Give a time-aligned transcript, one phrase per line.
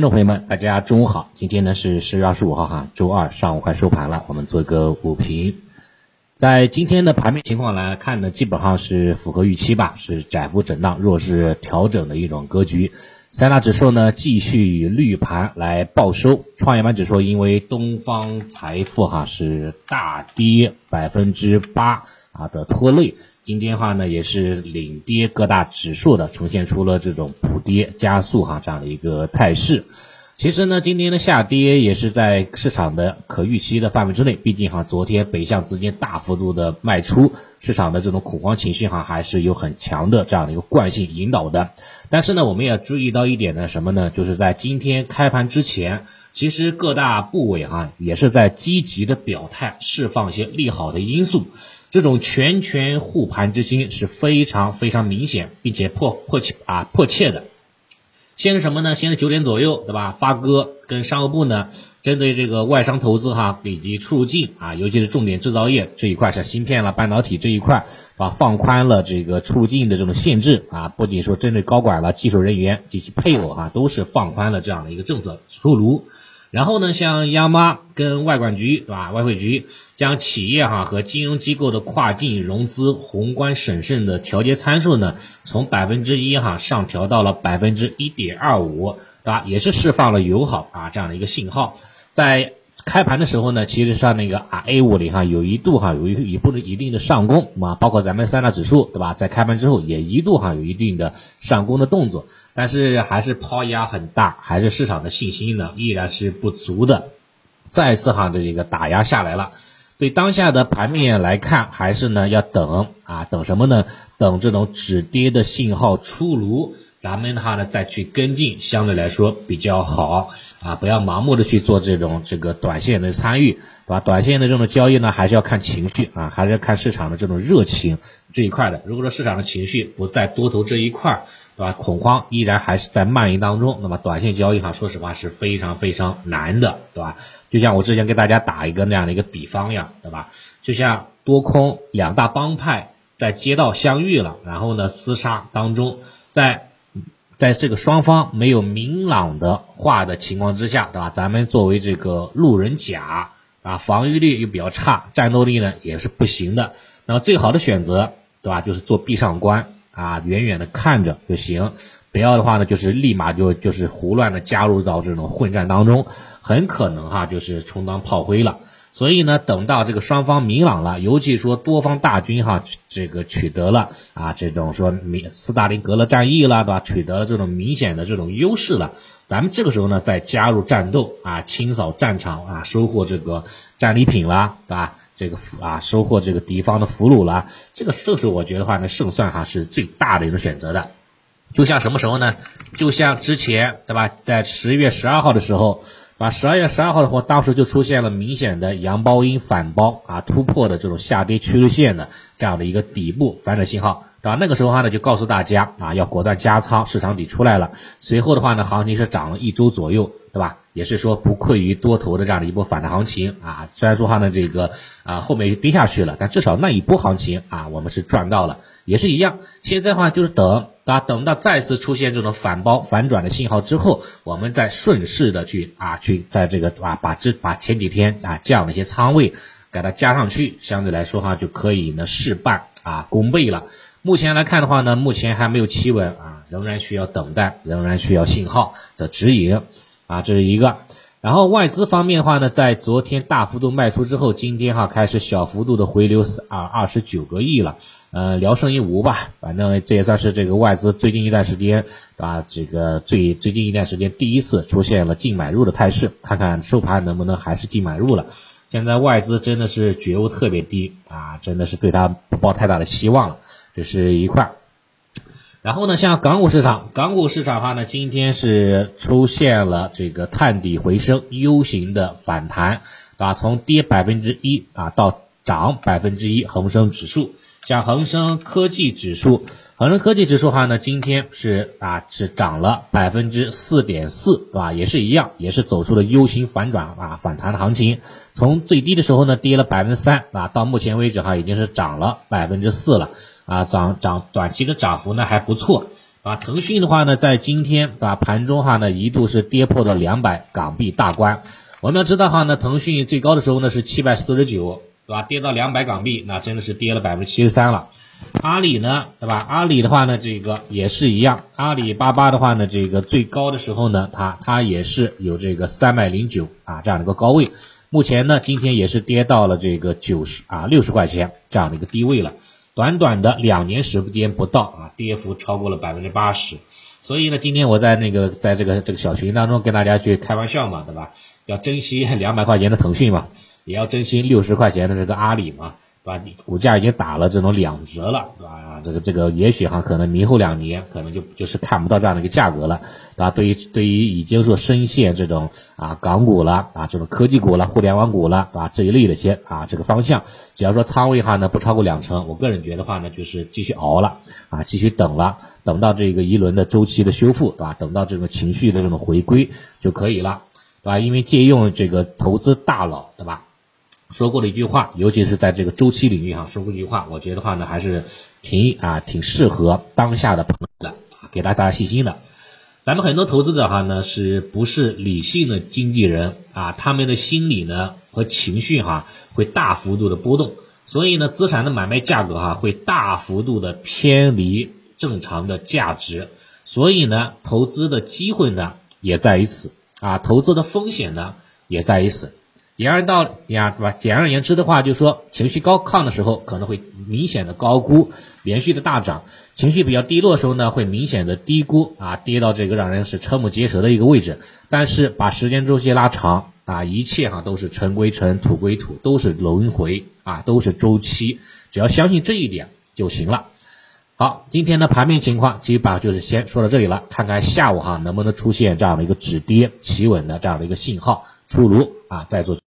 [0.00, 1.28] 听众朋友们，大家中午好。
[1.34, 5.56] 今天呢是十月二十五号哈，周二上午快收盘了，我们做一个午评。
[6.34, 12.92] 在今天的盘面情况来看呢，基本上是符合预期吧，是窄幅震荡、弱势调整的一种格局。
[13.28, 23.16] 三大指数呢继续以绿盘来报收，创业板指数因为东方财富哈是大跌百分之八啊的拖累。
[23.42, 29.84] 今天的话呢，也是领跌各大指数的，呈现出了这种补跌加速哈这样的一个态势。
[30.36, 41.70] 其实呢，今天的下跌也是在市场的可预期的范围之内，毕竟哈昨天北向资金大幅度的卖出，市场的这种恐慌情绪哈还是有很强的这样的一个惯性引导的。
[42.08, 44.10] 但是呢，我们也要注意到一点呢，什么呢？
[44.10, 51.46] 就是在今天开盘之前，其实各大部委啊也是在积极的表态，释放一些利好的因素。
[51.90, 57.44] 这种全权护盘之心是非常非常明显，并且迫迫切啊迫切的。
[58.40, 58.94] 先是什么呢？
[58.94, 60.12] 先是九点左右，对吧？
[60.12, 61.68] 发哥跟商务部呢，
[62.00, 67.84] 针对这个外商投资哈以及出入境啊，尤其是重点制造业这一块，像芯片了、半导体这一块，
[68.16, 76.06] 啊，放宽了这个出入境的这种限制啊，不仅说针对高管了、技术人员及其配偶啊，都是放宽了这样的一个政策出炉。
[76.50, 79.10] 然后呢，像央妈跟外管局，对吧？
[79.12, 89.44] 外汇局将企业哈和金融机构的跨境融资宏观审慎的调节参数呢，从百分之一哈上调到了百分之一点二五，对吧？
[89.46, 91.76] 也是释放了友好啊这样的一个信号，
[92.08, 92.52] 在。
[92.84, 107.08] 开盘的时候呢，其实上那个啊 A 五零哈有一度哈有一一部分一定的上攻啊，包括咱们三大指数对吧，在开盘之后也一度哈有一定的上攻的动作，但是还是抛压很大，还是市场的信心呢依然是不足的，
[107.66, 109.50] 再次哈的这个打压下来了。
[109.98, 113.84] 对当下的盘面来看，还是呢要等啊等什么呢？
[114.16, 116.74] 等这种止跌的信号出炉。
[117.00, 124.00] 咱们的话呢，再去跟进，相对来说比较好啊，不要盲目的去做这种这个短线的参与，对吧？
[124.00, 127.96] 短线的这种交易呢，还是要看情绪啊，还是要看市场的这种热情
[128.34, 128.82] 这一块的。
[128.84, 131.22] 如果说市场的情绪不在多头这一块，
[131.56, 131.72] 对吧？
[131.72, 137.16] 恐慌依然还是在蔓延当中，那么短线交易哈，说实话是非常非常难的，对吧？
[137.48, 140.28] 就像我之前给大家打一个那样的一个比方呀，对吧？
[140.60, 145.98] 就像多空两大帮派在街道相遇了，然后呢厮杀当中，
[146.28, 146.66] 在
[147.40, 151.08] 在这个双方没有明朗的话的情况之下，对吧？
[151.08, 153.30] 咱们作为这个路人甲
[153.62, 156.74] 啊，防御力又比较差，战斗力呢也是不行的。
[157.06, 158.12] 那么最好的选择，
[158.42, 158.60] 对吧？
[158.60, 161.72] 就是做壁上观啊，远远的看着就行。
[162.12, 166.04] 不要的话呢，就是立马就就是胡乱的加入到这种混战当中，
[166.42, 168.58] 很可能哈就是充当炮灰了。
[168.92, 176.80] 所以呢，等到这个双方明朗了，尤其说多方大军哈，这个取得了啊这种说明斯大林格勒战役了，对吧？
[176.80, 178.92] 取得了这种明显的这种优势了，
[179.28, 183.44] 咱们这个时候呢再加入战斗啊，清扫战场啊，收获这个
[183.78, 184.96] 战利品啦，对吧？
[185.16, 190.90] 这个俘啊收获这个敌方的俘虏啦，这个这时候我觉得话呢胜算哈是最大的一种选择的。
[191.54, 192.36] 就像什么时候呢？
[192.76, 195.84] 就像之前对吧，在十一月十二号的时候。
[196.20, 204.36] 啊十二月十二号的话，当时就出现了明显的阳包阴反包啊突破的这种下跌趋势线的这样的一个底部反转信号，对吧？
[204.38, 207.70] 那个时候的话呢，就告诉大家啊，要果断加仓，市场底出来了。
[208.00, 210.58] 随后的话呢，行情是涨了一周左右，对吧？
[210.72, 213.68] 也是说不愧于多头的这样的一波反弹行情啊。
[213.70, 214.70] 虽然说话呢，这个
[215.02, 219.38] 啊后面跌下去了，但至少那一波行情啊，我们是赚到了，也是一样。
[219.62, 220.66] 现在的话就是等。
[220.86, 229.32] 啊，等到再次出现这种反包反转的信号之后，我们再顺势的去啊，去在这个啊，把这把前几天啊这样的一些仓位
[229.70, 233.66] 给它加上去，相对来说哈就可以呢事半啊功倍了。
[234.02, 239.60] 目前来看的话呢，目前还没有企稳啊，仍然需要等待，仍然需要信号的指引
[240.10, 240.78] 啊，这是一个。
[241.20, 247.76] 然后外资方面的话呢，在昨天大幅度卖出之后，今天哈开始小幅度的回流啊二十九个亿了，
[248.10, 251.84] 呃聊胜于无吧，反正这也算是这个外资最近一段时间
[252.16, 258.26] 啊这个最最近一段时间第一次出现了净买入的态势，看看收盘能不能还是净买入了。
[258.68, 263.36] 现在外资真的是觉悟特别低啊，真的是对它不抱太大的希望了，
[263.74, 264.52] 这是一块。
[265.62, 272.80] 然后呢，像港股市场，港股市场的话呢，今天是出现了这个探底回升 U 型的反弹，
[273.18, 277.34] 啊，从跌百分之一啊到涨百分之一，恒生指数，
[277.66, 279.46] 像恒生科技指数，
[279.76, 284.72] 恒生科技指数的话呢，今天是啊是涨了百分之四点四，对吧？
[284.72, 287.98] 也是一样，也是走出了 U 型反转啊反弹的行情，
[288.32, 293.10] 从最低的时候呢跌了百分之三啊，到目前为止哈已经是涨了百分之四了。
[293.46, 295.86] 啊，涨涨短期的涨幅呢还不错，
[296.22, 301.42] 啊，腾讯的话呢，在今天啊盘中哈呢一度是跌破了两百港币大关。
[301.80, 305.22] 我们要知道哈呢，腾讯最高的时候呢是七百四十九，对吧？
[305.22, 307.88] 跌到两百港币，那真的是跌了百分之七十三了。
[308.42, 309.44] 阿里呢，对吧？
[309.48, 311.46] 阿里的话呢，这个也是一样。
[311.56, 317.50] 阿里巴巴的话呢，这个最高的时候呢，它它也是有这个三百零九啊这样的一个高位。
[317.88, 322.34] 目前呢，今天也是跌到了这个九十啊六十块钱这样的一个低位了。
[322.74, 326.58] 短短的两年时间不到啊，跌幅超过了百分之八十。
[327.02, 331.10] 所以呢，今天我在那个在这个这个小群当中跟大家去开玩笑嘛，对吧？
[331.46, 333.26] 要珍惜两百块钱的腾讯嘛，
[333.70, 335.74] 也要珍惜六十块钱的这个阿里嘛。
[336.02, 336.24] 对吧？
[336.46, 338.80] 股价已经打了这种两折了，对吧？
[338.82, 342.80] 这个这个也许哈，可能明后两年可能就就是看不到这样的一个价格了，
[343.16, 343.30] 对吧？
[343.30, 348.70] 对于对于已经说深陷这种啊港股了啊这种科技股了、互联网股了，对吧？
[348.72, 350.22] 这一类的些啊这个方向，
[350.54, 357.76] 只要说仓位哈呢不超过两成，我个人觉得话呢就是继续熬了啊，继续等了，等到这个一轮的周期的修复，对吧？
[357.78, 359.50] 等到这个情绪的这种回归
[359.82, 360.44] 就可以了，
[360.82, 360.98] 对吧？
[360.98, 363.44] 因为借用这个投资大佬，对吧？
[364.10, 368.04] 说过的一句话，尤其是在这个周期领域哈，说过一句话，我觉得话呢还是
[368.42, 370.94] 挺啊挺适合当下的朋友的，
[371.30, 372.18] 给大家信心的。
[372.80, 376.72] 咱们很多投资者哈呢是不是理性的经纪人啊？
[376.72, 380.54] 他们的心理呢和情绪哈会大幅度的波动，
[380.86, 386.28] 所以呢资产的买卖价格哈会大幅度的偏离正常的价值，
[386.64, 389.70] 所以呢投资的机会呢也在于此
[390.00, 391.34] 啊，投资的风险呢
[391.68, 392.32] 也在于此。
[392.80, 393.92] 言而道呀，是吧？
[393.92, 398.10] 简而言之的话，就是说情绪高亢的时候可能会明显的高估，
[398.42, 399.20] 连续的大涨；
[399.52, 404.38] 情绪比较低落的时候呢，会明显的低估啊，跌到这个让人是瞠目结舌的一个位置。
[404.70, 411.38] 但是把时间周期拉长啊，一切哈都是尘归尘，土归土，都是轮回啊，都是周期。
[411.70, 413.48] 只要相信这一点就行了。
[414.16, 422.58] 好，今天的盘面情况基本上就是先说到这里了，看看下午哈能不能出现这样的一个止跌企稳的这样的一个信号出炉啊，再做。